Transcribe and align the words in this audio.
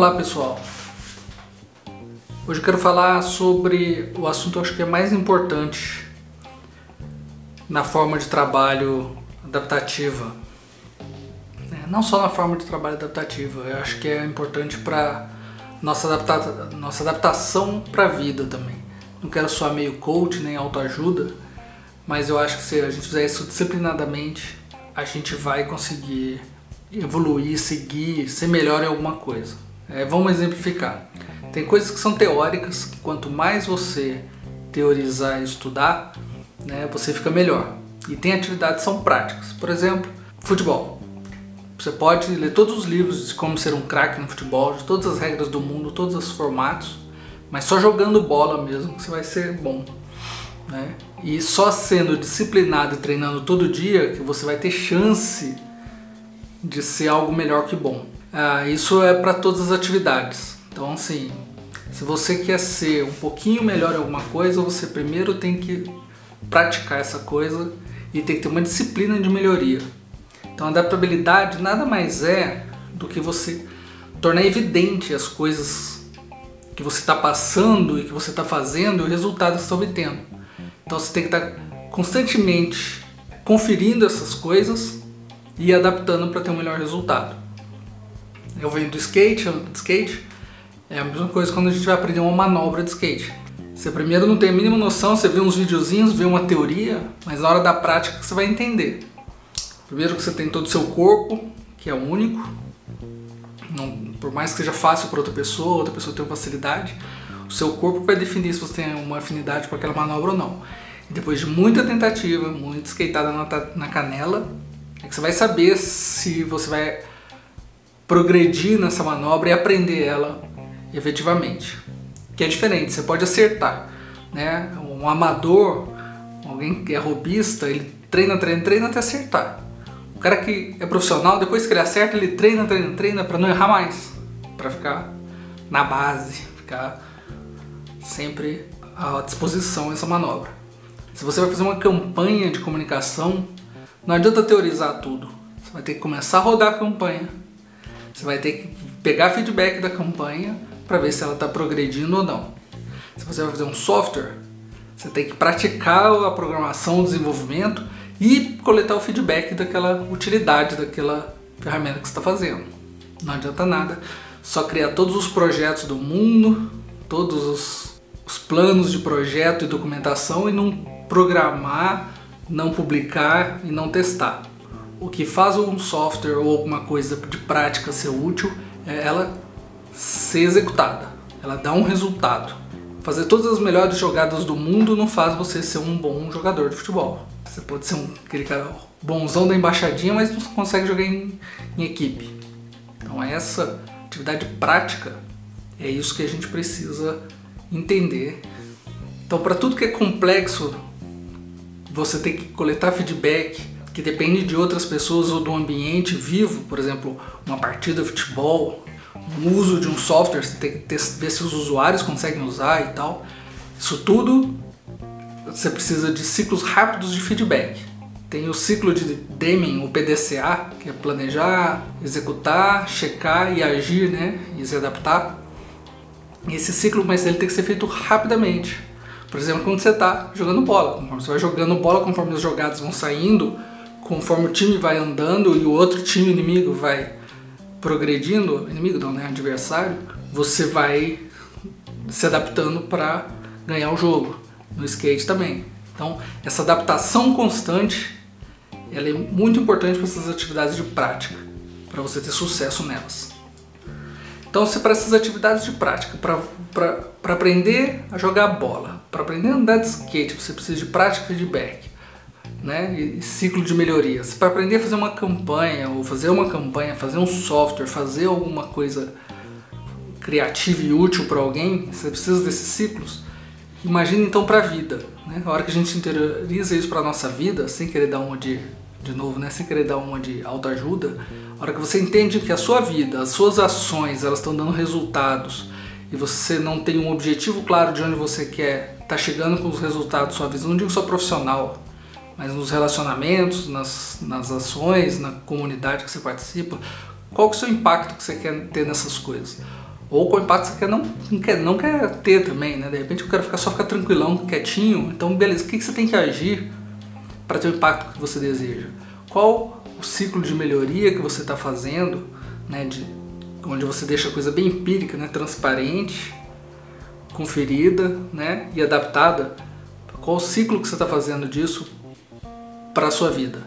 Olá 0.00 0.12
pessoal, 0.12 0.58
hoje 2.48 2.58
eu 2.58 2.64
quero 2.64 2.78
falar 2.78 3.20
sobre 3.20 4.10
o 4.16 4.26
assunto 4.26 4.58
acho 4.58 4.74
que 4.74 4.80
é 4.80 4.86
mais 4.86 5.12
importante 5.12 6.06
na 7.68 7.84
forma 7.84 8.18
de 8.18 8.24
trabalho 8.24 9.14
adaptativa. 9.44 10.34
É, 11.70 11.86
não 11.86 12.02
só 12.02 12.22
na 12.22 12.30
forma 12.30 12.56
de 12.56 12.64
trabalho 12.64 12.96
adaptativa, 12.96 13.60
eu 13.60 13.76
acho 13.76 13.98
que 13.98 14.08
é 14.08 14.24
importante 14.24 14.78
para 14.78 15.28
nossa, 15.82 16.14
adapta 16.14 16.74
nossa 16.74 17.02
adaptação 17.02 17.80
para 17.92 18.06
a 18.06 18.08
vida 18.08 18.46
também. 18.46 18.82
Não 19.22 19.28
quero 19.28 19.50
soar 19.50 19.74
meio 19.74 19.98
coach 19.98 20.38
nem 20.38 20.56
autoajuda, 20.56 21.34
mas 22.06 22.30
eu 22.30 22.38
acho 22.38 22.56
que 22.56 22.62
se 22.62 22.80
a 22.80 22.90
gente 22.90 23.06
fizer 23.06 23.26
isso 23.26 23.44
disciplinadamente, 23.44 24.56
a 24.96 25.04
gente 25.04 25.34
vai 25.34 25.66
conseguir 25.66 26.40
evoluir, 26.90 27.58
seguir, 27.58 28.30
ser 28.30 28.46
melhor 28.46 28.82
em 28.82 28.86
alguma 28.86 29.16
coisa. 29.16 29.68
É, 29.92 30.04
vamos 30.04 30.32
exemplificar. 30.32 31.06
Tem 31.52 31.64
coisas 31.64 31.90
que 31.90 31.98
são 31.98 32.14
teóricas, 32.14 32.84
que 32.84 32.98
quanto 32.98 33.28
mais 33.28 33.66
você 33.66 34.24
teorizar 34.70 35.40
e 35.40 35.44
estudar, 35.44 36.12
né, 36.64 36.88
você 36.90 37.12
fica 37.12 37.30
melhor. 37.30 37.76
E 38.08 38.16
tem 38.16 38.32
atividades 38.32 38.76
que 38.76 38.82
são 38.84 39.02
práticas. 39.02 39.52
Por 39.52 39.68
exemplo, 39.68 40.10
futebol. 40.40 41.00
Você 41.78 41.90
pode 41.90 42.34
ler 42.34 42.52
todos 42.52 42.76
os 42.76 42.84
livros 42.84 43.28
de 43.28 43.34
como 43.34 43.56
ser 43.56 43.72
um 43.74 43.80
craque 43.80 44.20
no 44.20 44.28
futebol, 44.28 44.74
de 44.74 44.84
todas 44.84 45.06
as 45.06 45.18
regras 45.18 45.48
do 45.48 45.60
mundo, 45.60 45.90
todos 45.90 46.14
os 46.14 46.30
formatos, 46.32 46.98
mas 47.50 47.64
só 47.64 47.80
jogando 47.80 48.22
bola 48.22 48.62
mesmo 48.62 48.94
que 48.94 49.02
você 49.02 49.10
vai 49.10 49.24
ser 49.24 49.54
bom. 49.54 49.84
Né? 50.68 50.94
E 51.24 51.40
só 51.40 51.72
sendo 51.72 52.16
disciplinado 52.16 52.96
e 52.96 52.98
treinando 52.98 53.40
todo 53.40 53.68
dia 53.68 54.12
que 54.12 54.20
você 54.20 54.44
vai 54.44 54.56
ter 54.56 54.70
chance 54.70 55.56
de 56.62 56.82
ser 56.82 57.08
algo 57.08 57.32
melhor 57.32 57.66
que 57.66 57.74
bom. 57.74 58.06
Ah, 58.32 58.68
isso 58.68 59.02
é 59.02 59.14
para 59.14 59.34
todas 59.34 59.60
as 59.60 59.72
atividades. 59.72 60.56
Então, 60.70 60.92
assim, 60.92 61.32
se 61.90 62.04
você 62.04 62.38
quer 62.38 62.58
ser 62.58 63.04
um 63.04 63.12
pouquinho 63.12 63.62
melhor 63.64 63.92
em 63.92 63.96
alguma 63.96 64.22
coisa, 64.22 64.62
você 64.62 64.86
primeiro 64.86 65.34
tem 65.34 65.58
que 65.58 65.90
praticar 66.48 67.00
essa 67.00 67.20
coisa 67.20 67.72
e 68.14 68.22
tem 68.22 68.36
que 68.36 68.42
ter 68.42 68.48
uma 68.48 68.62
disciplina 68.62 69.18
de 69.18 69.28
melhoria. 69.28 69.80
Então, 70.44 70.68
adaptabilidade 70.68 71.60
nada 71.60 71.84
mais 71.84 72.22
é 72.22 72.66
do 72.94 73.08
que 73.08 73.18
você 73.18 73.66
tornar 74.20 74.44
evidente 74.44 75.12
as 75.12 75.26
coisas 75.26 76.02
que 76.76 76.82
você 76.82 77.00
está 77.00 77.16
passando 77.16 77.98
e 77.98 78.04
que 78.04 78.12
você 78.12 78.30
está 78.30 78.44
fazendo 78.44 79.02
e 79.02 79.06
o 79.06 79.08
resultado 79.08 79.54
que 79.54 79.58
você 79.58 79.64
está 79.64 79.74
obtendo. 79.74 80.18
Então, 80.86 81.00
você 81.00 81.12
tem 81.12 81.24
que 81.24 81.34
estar 81.34 81.50
tá 81.50 81.56
constantemente 81.90 83.04
conferindo 83.44 84.06
essas 84.06 84.34
coisas 84.34 85.00
e 85.58 85.74
adaptando 85.74 86.28
para 86.30 86.40
ter 86.40 86.50
um 86.50 86.56
melhor 86.56 86.78
resultado. 86.78 87.34
Eu 88.58 88.70
venho 88.70 88.90
do 88.90 88.96
skate, 88.96 89.44
do 89.44 89.74
skate, 89.74 90.24
é 90.88 90.98
a 90.98 91.04
mesma 91.04 91.28
coisa 91.28 91.52
quando 91.52 91.68
a 91.68 91.72
gente 91.72 91.84
vai 91.84 91.94
aprender 91.94 92.20
uma 92.20 92.32
manobra 92.32 92.82
de 92.82 92.90
skate. 92.90 93.32
Você 93.74 93.90
primeiro 93.90 94.26
não 94.26 94.36
tem 94.36 94.50
a 94.50 94.52
mínima 94.52 94.76
noção, 94.76 95.16
você 95.16 95.28
vê 95.28 95.40
uns 95.40 95.56
videozinhos, 95.56 96.12
vê 96.12 96.24
uma 96.24 96.40
teoria, 96.40 97.00
mas 97.24 97.40
na 97.40 97.48
hora 97.48 97.60
da 97.60 97.72
prática 97.72 98.22
você 98.22 98.34
vai 98.34 98.44
entender. 98.44 99.00
Primeiro 99.86 100.14
que 100.14 100.22
você 100.22 100.32
tem 100.32 100.48
todo 100.48 100.66
o 100.66 100.68
seu 100.68 100.82
corpo, 100.88 101.50
que 101.78 101.88
é 101.88 101.94
único, 101.94 102.46
não, 103.70 104.12
por 104.20 104.32
mais 104.32 104.50
que 104.50 104.58
seja 104.58 104.72
fácil 104.72 105.08
para 105.08 105.20
outra 105.20 105.32
pessoa, 105.32 105.76
outra 105.76 105.94
pessoa 105.94 106.14
tem 106.14 106.26
facilidade, 106.26 106.94
o 107.48 107.52
seu 107.52 107.72
corpo 107.74 108.04
vai 108.04 108.16
definir 108.16 108.52
se 108.52 108.60
você 108.60 108.82
tem 108.82 108.94
uma 108.94 109.18
afinidade 109.18 109.68
com 109.68 109.76
aquela 109.76 109.94
manobra 109.94 110.32
ou 110.32 110.36
não. 110.36 110.62
E 111.08 111.12
depois 111.12 111.40
de 111.40 111.46
muita 111.46 111.82
tentativa, 111.82 112.48
muita 112.48 112.88
skateada 112.88 113.32
na, 113.32 113.46
na 113.76 113.88
canela, 113.88 114.46
é 115.02 115.08
que 115.08 115.14
você 115.14 115.20
vai 115.20 115.32
saber 115.32 115.76
se 115.76 116.44
você 116.44 116.68
vai 116.68 117.09
progredir 118.10 118.76
nessa 118.76 119.04
manobra 119.04 119.50
e 119.50 119.52
aprender 119.52 120.02
ela 120.02 120.42
efetivamente. 120.92 121.78
Que 122.34 122.42
é 122.42 122.48
diferente, 122.48 122.92
você 122.92 123.02
pode 123.02 123.22
acertar, 123.22 123.88
né? 124.32 124.68
Um 124.82 125.08
amador, 125.08 125.86
alguém 126.44 126.84
que 126.84 126.92
é 126.92 126.98
robista, 126.98 127.68
ele 127.68 127.94
treina, 128.10 128.36
treina, 128.36 128.64
treina 128.64 128.86
até 128.88 128.98
acertar. 128.98 129.60
O 130.16 130.18
cara 130.18 130.38
que 130.38 130.74
é 130.80 130.86
profissional, 130.86 131.38
depois 131.38 131.68
que 131.68 131.72
ele 131.72 131.78
acerta, 131.78 132.16
ele 132.16 132.32
treina, 132.32 132.64
treina, 132.64 132.96
treina 132.96 133.22
para 133.22 133.38
não 133.38 133.48
errar 133.48 133.68
mais, 133.68 134.10
para 134.56 134.70
ficar 134.70 135.12
na 135.70 135.84
base, 135.84 136.42
ficar 136.56 137.00
sempre 138.02 138.64
à 138.96 139.22
disposição 139.24 139.92
essa 139.92 140.04
manobra. 140.04 140.50
Se 141.14 141.24
você 141.24 141.40
vai 141.40 141.48
fazer 141.48 141.62
uma 141.62 141.76
campanha 141.76 142.50
de 142.50 142.58
comunicação, 142.58 143.46
não 144.04 144.16
adianta 144.16 144.42
teorizar 144.42 145.00
tudo. 145.00 145.28
Você 145.62 145.72
vai 145.72 145.82
ter 145.82 145.94
que 145.94 146.00
começar 146.00 146.38
a 146.38 146.40
rodar 146.40 146.74
a 146.74 146.78
campanha. 146.78 147.39
Você 148.12 148.24
vai 148.24 148.38
ter 148.38 148.52
que 148.52 148.68
pegar 149.02 149.30
feedback 149.30 149.80
da 149.80 149.90
campanha 149.90 150.56
para 150.86 150.98
ver 150.98 151.12
se 151.12 151.22
ela 151.22 151.34
está 151.34 151.48
progredindo 151.48 152.16
ou 152.16 152.22
não. 152.22 152.54
Se 153.16 153.24
você 153.24 153.42
vai 153.42 153.50
fazer 153.50 153.64
um 153.64 153.74
software, 153.74 154.32
você 154.96 155.08
tem 155.08 155.26
que 155.26 155.34
praticar 155.34 156.12
a 156.12 156.30
programação, 156.30 157.00
o 157.00 157.04
desenvolvimento 157.04 157.82
e 158.20 158.58
coletar 158.62 158.96
o 158.96 159.00
feedback 159.00 159.54
daquela 159.54 160.06
utilidade 160.10 160.76
daquela 160.76 161.34
ferramenta 161.58 162.00
que 162.00 162.08
você 162.08 162.10
está 162.10 162.20
fazendo. 162.20 162.64
Não 163.22 163.34
adianta 163.34 163.64
nada 163.64 163.98
só 164.42 164.64
criar 164.64 164.88
todos 164.92 165.14
os 165.14 165.28
projetos 165.28 165.84
do 165.84 165.94
mundo, 165.94 166.70
todos 167.08 167.44
os, 167.44 168.02
os 168.26 168.38
planos 168.38 168.90
de 168.90 168.98
projeto 168.98 169.64
e 169.64 169.68
documentação 169.68 170.48
e 170.48 170.52
não 170.52 170.72
programar 171.08 172.14
não 172.50 172.72
publicar 172.72 173.60
e 173.64 173.70
não 173.70 173.88
testar. 173.88 174.42
O 175.00 175.08
que 175.08 175.24
faz 175.24 175.56
um 175.56 175.78
software 175.78 176.36
ou 176.36 176.50
alguma 176.50 176.80
coisa 176.80 177.16
de 177.16 177.38
prática 177.38 177.90
ser 177.90 178.10
útil 178.10 178.52
é 178.86 178.98
ela 178.98 179.34
ser 179.94 180.40
executada, 180.40 181.08
ela 181.42 181.56
dá 181.56 181.72
um 181.72 181.82
resultado. 181.82 182.54
Fazer 183.00 183.24
todas 183.24 183.46
as 183.46 183.58
melhores 183.58 183.96
jogadas 183.96 184.44
do 184.44 184.54
mundo 184.54 184.94
não 184.94 185.08
faz 185.08 185.34
você 185.34 185.62
ser 185.62 185.78
um 185.78 185.96
bom 185.96 186.30
jogador 186.30 186.68
de 186.68 186.76
futebol. 186.76 187.26
Você 187.46 187.62
pode 187.62 187.86
ser 187.86 187.94
um, 187.94 188.12
aquele 188.26 188.44
cara 188.44 188.76
bonzão 189.00 189.48
da 189.48 189.56
embaixadinha, 189.56 190.12
mas 190.12 190.30
não 190.30 190.40
consegue 190.52 190.86
jogar 190.86 191.02
em, 191.02 191.40
em 191.78 191.82
equipe. 191.82 192.38
Então 192.98 193.22
essa 193.22 193.80
atividade 194.04 194.44
prática 194.60 195.16
é 195.80 195.88
isso 195.88 196.14
que 196.14 196.22
a 196.22 196.28
gente 196.28 196.46
precisa 196.48 197.22
entender. 197.72 198.42
Então 199.26 199.38
para 199.38 199.54
tudo 199.54 199.76
que 199.76 199.84
é 199.84 199.88
complexo 199.88 200.74
você 201.90 202.18
tem 202.18 202.36
que 202.36 202.44
coletar 202.48 202.92
feedback 202.92 203.60
que 203.92 204.02
depende 204.02 204.44
de 204.44 204.56
outras 204.56 204.84
pessoas 204.84 205.30
ou 205.30 205.40
do 205.40 205.54
ambiente 205.54 206.14
vivo, 206.14 206.64
por 206.64 206.78
exemplo, 206.78 207.18
uma 207.46 207.58
partida 207.58 208.02
de 208.02 208.08
futebol, 208.08 208.84
um 209.42 209.56
uso 209.56 209.80
de 209.80 209.88
um 209.88 209.98
software, 209.98 210.42
você 210.42 210.56
tem 210.56 210.78
que 210.78 210.96
ver 211.18 211.30
se 211.30 211.42
os 211.42 211.52
usuários 211.52 212.02
conseguem 212.02 212.42
usar 212.42 212.82
e 212.82 212.92
tal. 212.94 213.26
Isso 213.78 213.98
tudo 213.98 214.54
você 215.46 215.70
precisa 215.70 216.12
de 216.12 216.22
ciclos 216.22 216.62
rápidos 216.62 217.12
de 217.12 217.20
feedback. 217.20 217.80
Tem 218.28 218.48
o 218.48 218.54
ciclo 218.54 218.94
de 218.94 219.14
Deming, 219.14 219.84
o 219.84 219.88
PDCA, 219.88 220.70
que 220.78 220.88
é 220.88 220.92
planejar, 220.92 221.84
executar, 222.04 222.88
checar 222.88 223.56
e 223.56 223.62
agir, 223.62 224.08
né, 224.08 224.38
e 224.56 224.64
se 224.64 224.76
adaptar. 224.76 225.36
Esse 226.48 226.72
ciclo, 226.72 227.04
mas 227.04 227.26
ele 227.26 227.38
tem 227.38 227.48
que 227.48 227.54
ser 227.54 227.64
feito 227.64 227.86
rapidamente 227.86 228.90
por 229.30 229.38
exemplo, 229.38 229.62
quando 229.62 229.78
você 229.78 229.90
está 229.90 230.32
jogando 230.34 230.60
bola, 230.62 231.00
você 231.12 231.30
vai 231.30 231.38
jogando 231.38 231.76
bola, 231.76 232.04
conforme 232.04 232.34
as 232.34 232.40
jogadas 232.40 232.80
vão 232.80 232.90
saindo, 232.90 233.56
conforme 234.10 234.46
o 234.46 234.52
time 234.52 234.76
vai 234.76 234.98
andando 234.98 235.56
e 235.56 235.64
o 235.64 235.70
outro 235.70 236.02
time 236.02 236.32
inimigo 236.32 236.72
vai 236.74 237.12
progredindo, 237.80 238.66
inimigo 238.68 238.98
não, 238.98 239.12
né, 239.12 239.24
adversário, 239.24 239.96
você 240.32 240.66
vai 240.66 241.20
se 242.08 242.26
adaptando 242.26 242.80
para 242.88 243.28
ganhar 243.64 243.92
o 243.92 243.96
jogo. 243.96 244.40
No 244.76 244.84
skate 244.84 245.24
também. 245.24 245.64
Então, 245.94 246.18
essa 246.44 246.62
adaptação 246.62 247.34
constante, 247.34 248.18
ela 248.90 249.08
é 249.08 249.12
muito 249.12 249.60
importante 249.60 249.96
para 249.96 250.08
essas 250.08 250.28
atividades 250.28 250.74
de 250.74 250.82
prática, 250.82 251.36
para 251.88 252.02
você 252.02 252.20
ter 252.20 252.32
sucesso 252.32 252.82
nelas. 252.82 253.30
Então, 254.48 254.66
se 254.66 254.80
para 254.80 254.90
essas 254.90 255.12
atividades 255.12 255.64
de 255.64 255.70
prática, 255.72 256.18
para 256.18 257.32
aprender 257.32 258.04
a 258.10 258.18
jogar 258.18 258.48
bola, 258.48 259.04
para 259.08 259.22
aprender 259.22 259.50
a 259.50 259.54
andar 259.54 259.76
de 259.76 259.86
skate, 259.86 260.34
você 260.34 260.52
precisa 260.52 260.78
de 260.78 260.86
prática 260.86 261.32
de 261.32 261.46
back, 261.46 261.89
né? 262.62 262.98
E 262.98 263.22
ciclo 263.22 263.62
de 263.62 263.74
melhorias. 263.74 264.34
Para 264.34 264.48
aprender 264.48 264.76
a 264.76 264.80
fazer 264.80 264.94
uma 264.94 265.10
campanha, 265.10 265.88
ou 265.88 266.04
fazer 266.04 266.28
uma 266.28 266.48
campanha, 266.48 266.94
fazer 266.94 267.18
um 267.18 267.26
software, 267.26 267.86
fazer 267.86 268.26
alguma 268.26 268.64
coisa 268.64 269.14
criativa 270.20 270.82
e 270.82 270.92
útil 270.92 271.26
para 271.26 271.38
alguém, 271.38 271.86
você 271.90 272.10
precisa 272.10 272.44
desses 272.44 272.68
ciclos. 272.68 273.22
Imagina 273.84 274.24
então 274.24 274.44
para 274.44 274.58
a 274.58 274.60
vida, 274.60 275.00
né? 275.26 275.42
A 275.44 275.50
hora 275.50 275.62
que 275.62 275.70
a 275.70 275.74
gente 275.74 275.96
interioriza 275.96 276.76
isso 276.76 276.88
para 276.88 277.02
nossa 277.02 277.28
vida, 277.28 277.66
sem 277.66 277.88
querer 277.88 278.08
dar 278.08 278.20
uma 278.20 278.36
de 278.36 278.60
de 279.02 279.12
novo, 279.12 279.38
né, 279.38 279.48
sem 279.50 279.64
querer 279.66 279.84
dar 279.84 279.96
uma 279.96 280.20
de 280.20 280.42
autoajuda, 280.44 281.16
a 281.58 281.62
hora 281.62 281.72
que 281.72 281.80
você 281.80 282.00
entende 282.00 282.40
que 282.40 282.52
a 282.52 282.56
sua 282.56 282.80
vida, 282.80 283.20
as 283.20 283.30
suas 283.30 283.58
ações, 283.58 284.24
elas 284.24 284.40
estão 284.40 284.54
dando 284.54 284.70
resultados 284.70 285.70
e 286.12 286.16
você 286.16 286.58
não 286.58 286.80
tem 286.80 286.98
um 286.98 287.10
objetivo 287.10 287.62
claro 287.62 287.92
de 287.92 288.02
onde 288.02 288.14
você 288.14 288.46
quer 288.46 288.94
estar 288.94 289.06
tá 289.06 289.16
chegando 289.16 289.60
com 289.60 289.68
os 289.68 289.80
resultados 289.80 290.34
da 290.34 290.38
sua 290.38 290.48
vida, 290.48 290.66
não 290.66 290.76
digo 290.76 290.90
só 290.90 291.02
profissional, 291.02 291.82
mas 292.40 292.54
nos 292.54 292.70
relacionamentos, 292.70 293.68
nas, 293.68 294.20
nas 294.22 294.50
ações, 294.50 295.20
na 295.20 295.30
comunidade 295.44 296.04
que 296.04 296.10
você 296.10 296.20
participa, 296.20 296.78
qual 297.34 297.50
que 297.50 297.54
é 297.54 297.58
o 297.58 297.60
seu 297.60 297.68
impacto 297.68 298.14
que 298.14 298.22
você 298.22 298.36
quer 298.36 298.68
ter 298.68 298.86
nessas 298.86 299.18
coisas? 299.18 299.58
Ou 300.08 300.26
qual 300.26 300.42
impacto 300.42 300.68
você 300.68 300.78
quer 300.78 300.88
não, 300.88 301.02
não, 301.30 301.38
quer, 301.38 301.58
não 301.58 301.76
quer 301.76 302.08
ter 302.22 302.46
também, 302.46 302.78
né? 302.78 302.88
De 302.88 302.96
repente 302.96 303.24
eu 303.24 303.28
quero 303.28 303.42
ficar, 303.42 303.58
só 303.58 303.70
ficar 303.70 303.84
tranquilão, 303.84 304.38
quietinho. 304.46 305.10
Então, 305.14 305.36
beleza, 305.36 305.64
o 305.64 305.66
que, 305.66 305.76
que 305.76 305.84
você 305.84 305.92
tem 305.92 306.08
que 306.08 306.16
agir 306.16 306.72
para 307.46 307.58
ter 307.58 307.68
o 307.68 307.76
impacto 307.76 308.14
que 308.14 308.18
você 308.18 308.40
deseja? 308.40 308.86
Qual 309.28 309.84
o 309.98 310.02
ciclo 310.02 310.40
de 310.40 310.54
melhoria 310.54 311.12
que 311.12 311.20
você 311.20 311.42
está 311.42 311.58
fazendo, 311.58 312.26
né? 312.66 312.86
De, 312.86 313.04
onde 313.66 313.84
você 313.84 314.06
deixa 314.06 314.30
a 314.30 314.32
coisa 314.32 314.50
bem 314.50 314.68
empírica, 314.68 315.18
né? 315.18 315.28
Transparente, 315.28 316.32
conferida, 317.34 318.16
né? 318.32 318.70
E 318.74 318.80
adaptada. 318.80 319.56
Qual 320.22 320.38
o 320.38 320.40
ciclo 320.40 320.80
que 320.80 320.88
você 320.88 320.94
está 320.94 321.06
fazendo 321.06 321.46
disso 321.46 321.99
para 322.94 323.08
a 323.08 323.10
sua 323.10 323.30
vida, 323.30 323.62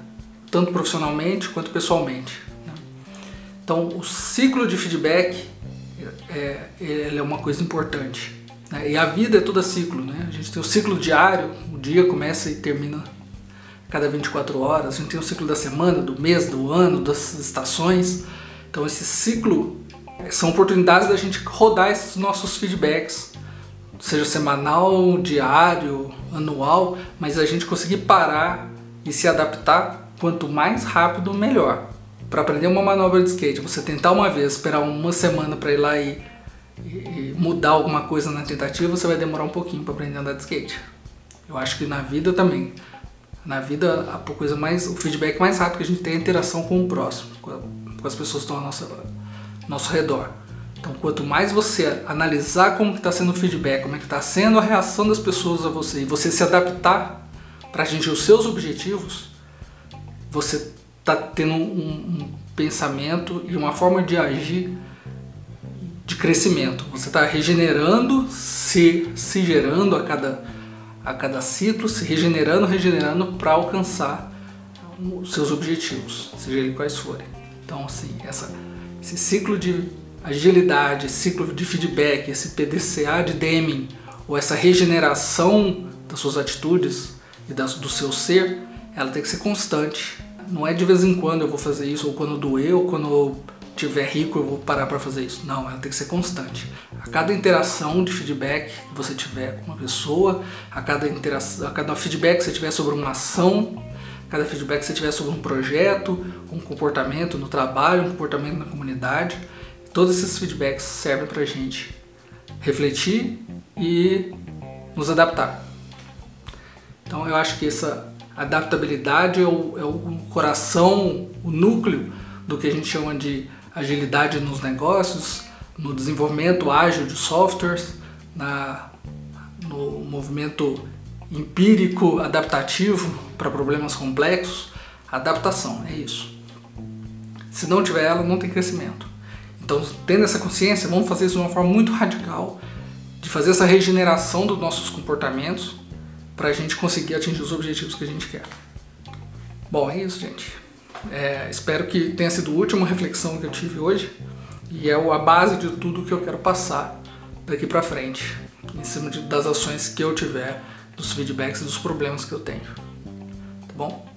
tanto 0.51 0.71
profissionalmente 0.71 1.49
quanto 1.49 1.71
pessoalmente. 1.71 2.41
Né? 2.65 2.73
Então, 3.63 3.87
o 3.89 4.03
ciclo 4.03 4.67
de 4.67 4.77
feedback 4.77 5.47
é, 6.29 6.69
ele 6.79 7.17
é 7.17 7.21
uma 7.21 7.37
coisa 7.37 7.61
importante. 7.61 8.33
Né? 8.71 8.91
E 8.91 8.97
a 8.97 9.05
vida 9.05 9.37
é 9.37 9.41
toda 9.41 9.61
ciclo. 9.61 10.03
Né? 10.03 10.25
A 10.27 10.31
gente 10.31 10.51
tem 10.51 10.61
o 10.61 10.65
ciclo 10.65 10.97
diário, 10.97 11.51
o 11.71 11.77
dia 11.77 12.05
começa 12.05 12.49
e 12.49 12.55
termina 12.55 13.03
cada 13.89 14.09
24 14.09 14.59
horas. 14.59 14.95
A 14.95 14.97
gente 14.97 15.09
tem 15.09 15.19
o 15.19 15.23
ciclo 15.23 15.45
da 15.47 15.55
semana, 15.55 16.01
do 16.01 16.19
mês, 16.19 16.47
do 16.49 16.71
ano, 16.71 17.01
das 17.01 17.33
estações. 17.39 18.23
Então, 18.69 18.85
esse 18.85 19.05
ciclo 19.05 19.81
são 20.29 20.49
oportunidades 20.49 21.07
da 21.07 21.15
gente 21.15 21.39
rodar 21.43 21.91
esses 21.91 22.15
nossos 22.15 22.57
feedbacks, 22.57 23.33
seja 23.99 24.25
semanal, 24.25 25.17
diário, 25.19 26.11
anual, 26.33 26.97
mas 27.19 27.37
a 27.37 27.45
gente 27.45 27.65
conseguir 27.65 27.97
parar 27.97 28.72
e 29.05 29.11
se 29.11 29.27
adaptar 29.27 30.09
quanto 30.19 30.47
mais 30.47 30.83
rápido, 30.83 31.33
melhor. 31.33 31.89
Para 32.29 32.41
aprender 32.41 32.67
uma 32.67 32.81
manobra 32.81 33.21
de 33.21 33.29
skate, 33.29 33.59
você 33.59 33.81
tentar 33.81 34.11
uma 34.11 34.29
vez, 34.29 34.53
esperar 34.53 34.79
uma 34.79 35.11
semana 35.11 35.55
para 35.55 35.71
ir 35.71 35.77
lá 35.77 35.99
e, 35.99 36.21
e, 36.83 37.35
mudar 37.37 37.71
alguma 37.71 38.01
coisa 38.01 38.31
na 38.31 38.41
tentativa, 38.41 38.89
você 38.89 39.05
vai 39.05 39.17
demorar 39.17 39.43
um 39.43 39.49
pouquinho 39.49 39.83
para 39.83 39.93
aprender 39.93 40.17
a 40.17 40.21
andar 40.21 40.33
de 40.33 40.41
skate. 40.41 40.79
Eu 41.47 41.57
acho 41.57 41.77
que 41.77 41.85
na 41.85 41.99
vida 41.99 42.33
também. 42.33 42.73
Na 43.45 43.59
vida, 43.59 44.09
a 44.13 44.17
coisa 44.31 44.55
mais, 44.55 44.87
o 44.87 44.95
feedback 44.95 45.37
mais 45.37 45.57
rápido 45.57 45.77
que 45.77 45.83
a 45.83 45.85
gente 45.85 46.01
tem 46.01 46.13
é 46.13 46.15
a 46.15 46.19
interação 46.19 46.63
com 46.63 46.81
o 46.81 46.87
próximo, 46.87 47.31
com, 47.41 47.51
as 48.05 48.15
pessoas 48.15 48.43
que 48.43 48.51
estão 48.51 48.55
ao 48.55 48.63
nosso, 48.63 48.89
nosso 49.67 49.91
redor. 49.91 50.29
Então, 50.79 50.93
quanto 50.93 51.25
mais 51.25 51.51
você 51.51 52.01
analisar 52.07 52.77
como 52.77 52.95
está 52.95 53.11
sendo 53.11 53.31
o 53.31 53.33
feedback, 53.33 53.83
como 53.83 53.95
é 53.95 53.97
que 53.97 54.05
está 54.05 54.21
sendo 54.21 54.57
a 54.57 54.61
reação 54.61 55.07
das 55.07 55.19
pessoas 55.19 55.65
a 55.65 55.69
você, 55.69 56.01
e 56.01 56.05
você 56.05 56.31
se 56.31 56.41
adaptar 56.41 57.22
para 57.73 57.83
atingir 57.83 58.11
os 58.11 58.21
seus 58.21 58.45
objetivos, 58.45 59.29
você 60.29 60.71
está 60.99 61.15
tendo 61.15 61.55
um, 61.55 61.57
um, 61.57 62.31
pensamento 62.55 63.43
e 63.49 63.57
uma 63.57 63.73
forma 63.73 64.03
de 64.03 64.15
agir 64.15 64.77
de 66.05 66.15
crescimento. 66.15 66.85
Você 66.91 67.07
está 67.07 67.25
regenerando, 67.25 68.27
se, 68.29 69.11
se 69.15 69.43
gerando 69.43 69.95
a 69.95 70.03
cada, 70.03 70.45
a 71.03 71.15
cada 71.15 71.41
ciclo, 71.41 71.89
se 71.89 72.05
regenerando, 72.05 72.67
regenerando 72.67 73.33
para 73.33 73.53
alcançar 73.53 74.31
os 74.99 75.33
seus 75.33 75.51
objetivos, 75.51 76.31
seja 76.37 76.59
ele 76.59 76.73
quais 76.73 76.95
forem. 76.95 77.25
Então, 77.65 77.83
assim, 77.85 78.15
essa, 78.23 78.53
esse 79.01 79.17
ciclo 79.17 79.57
de 79.57 79.85
agilidade, 80.23 81.09
ciclo 81.09 81.51
de 81.51 81.65
feedback, 81.65 82.29
esse 82.29 82.49
PDCA 82.49 83.23
de 83.23 83.33
Deming, 83.33 83.89
ou 84.27 84.37
essa 84.37 84.53
regeneração 84.53 85.89
das 86.07 86.19
suas 86.19 86.37
atitudes, 86.37 87.12
e 87.49 87.53
do 87.53 87.89
seu 87.89 88.11
ser, 88.11 88.59
ela 88.95 89.11
tem 89.11 89.21
que 89.21 89.27
ser 89.27 89.37
constante. 89.37 90.17
Não 90.49 90.67
é 90.67 90.73
de 90.73 90.85
vez 90.85 91.03
em 91.03 91.15
quando 91.15 91.41
eu 91.41 91.47
vou 91.47 91.57
fazer 91.57 91.85
isso, 91.85 92.07
ou 92.07 92.13
quando 92.13 92.37
doer, 92.37 92.75
ou 92.75 92.85
quando 92.85 93.07
eu 93.07 93.43
tiver 93.75 94.05
rico 94.05 94.39
eu 94.39 94.45
vou 94.45 94.57
parar 94.59 94.85
para 94.85 94.99
fazer 94.99 95.23
isso. 95.23 95.45
Não, 95.45 95.69
ela 95.69 95.79
tem 95.79 95.89
que 95.89 95.95
ser 95.95 96.05
constante. 96.05 96.71
A 97.01 97.09
cada 97.09 97.33
interação 97.33 98.03
de 98.03 98.11
feedback 98.11 98.71
que 98.71 98.95
você 98.95 99.13
tiver 99.13 99.59
com 99.59 99.71
uma 99.71 99.77
pessoa, 99.77 100.43
a 100.71 100.81
cada, 100.81 101.07
interação, 101.07 101.67
a 101.67 101.71
cada 101.71 101.95
feedback 101.95 102.37
que 102.37 102.43
você 102.45 102.51
tiver 102.51 102.71
sobre 102.71 102.95
uma 102.95 103.11
ação, 103.11 103.83
a 104.27 104.31
cada 104.31 104.45
feedback 104.45 104.79
que 104.79 104.85
você 104.85 104.93
tiver 104.93 105.11
sobre 105.11 105.33
um 105.33 105.41
projeto, 105.41 106.25
um 106.51 106.59
comportamento 106.59 107.37
no 107.37 107.47
trabalho, 107.47 108.03
um 108.03 108.09
comportamento 108.11 108.57
na 108.57 108.65
comunidade, 108.65 109.37
todos 109.93 110.17
esses 110.17 110.37
feedbacks 110.37 110.83
servem 110.83 111.27
para 111.27 111.41
a 111.41 111.45
gente 111.45 111.95
refletir 112.61 113.39
e 113.75 114.33
nos 114.95 115.09
adaptar. 115.09 115.62
Então 117.13 117.27
eu 117.27 117.35
acho 117.35 117.59
que 117.59 117.67
essa 117.67 118.11
adaptabilidade 118.35 119.39
é 119.39 119.45
o, 119.45 119.77
é 119.77 119.83
o 119.83 120.17
coração, 120.31 121.29
o 121.43 121.51
núcleo 121.51 122.11
do 122.47 122.57
que 122.57 122.65
a 122.65 122.71
gente 122.71 122.87
chama 122.87 123.13
de 123.13 123.47
agilidade 123.75 124.39
nos 124.39 124.63
negócios, 124.63 125.43
no 125.77 125.93
desenvolvimento 125.93 126.71
ágil 126.71 127.05
de 127.05 127.15
softwares, 127.15 127.93
na, 128.35 128.89
no 129.67 129.99
movimento 129.99 130.83
empírico 131.31 132.17
adaptativo 132.17 133.15
para 133.37 133.51
problemas 133.51 133.93
complexos. 133.93 134.69
Adaptação, 135.11 135.85
é 135.87 135.93
isso. 135.93 136.35
Se 137.51 137.67
não 137.67 137.83
tiver 137.83 138.05
ela, 138.05 138.23
não 138.23 138.39
tem 138.39 138.49
crescimento. 138.49 139.05
Então, 139.63 139.85
tendo 140.07 140.23
essa 140.23 140.39
consciência, 140.39 140.89
vamos 140.89 141.07
fazer 141.07 141.27
isso 141.27 141.35
de 141.35 141.41
uma 141.41 141.49
forma 141.51 141.69
muito 141.69 141.91
radical, 141.91 142.59
de 143.21 143.29
fazer 143.29 143.51
essa 143.51 143.65
regeneração 143.65 144.47
dos 144.47 144.57
nossos 144.57 144.89
comportamentos 144.89 145.82
para 146.35 146.49
a 146.49 146.53
gente 146.53 146.75
conseguir 146.75 147.15
atingir 147.15 147.41
os 147.41 147.51
objetivos 147.51 147.95
que 147.95 148.03
a 148.03 148.07
gente 148.07 148.27
quer. 148.27 148.43
Bom, 149.71 149.89
é 149.89 150.03
isso, 150.03 150.19
gente. 150.19 150.53
É, 151.11 151.47
espero 151.49 151.87
que 151.87 152.11
tenha 152.11 152.29
sido 152.29 152.51
a 152.51 152.53
última 152.53 152.85
reflexão 152.85 153.37
que 153.37 153.45
eu 153.45 153.51
tive 153.51 153.79
hoje 153.79 154.11
e 154.71 154.89
é 154.89 154.93
a 154.93 155.17
base 155.19 155.57
de 155.57 155.69
tudo 155.77 156.03
que 156.03 156.11
eu 156.11 156.21
quero 156.21 156.37
passar 156.37 156.99
daqui 157.45 157.67
para 157.67 157.81
frente, 157.81 158.35
em 158.75 158.83
cima 158.83 159.09
de, 159.09 159.21
das 159.21 159.45
ações 159.45 159.89
que 159.89 160.03
eu 160.03 160.15
tiver, 160.15 160.61
dos 160.95 161.11
feedbacks 161.11 161.61
e 161.61 161.63
dos 161.65 161.77
problemas 161.77 162.23
que 162.23 162.31
eu 162.31 162.39
tenho. 162.39 162.61
Tá 162.61 163.73
bom? 163.75 164.13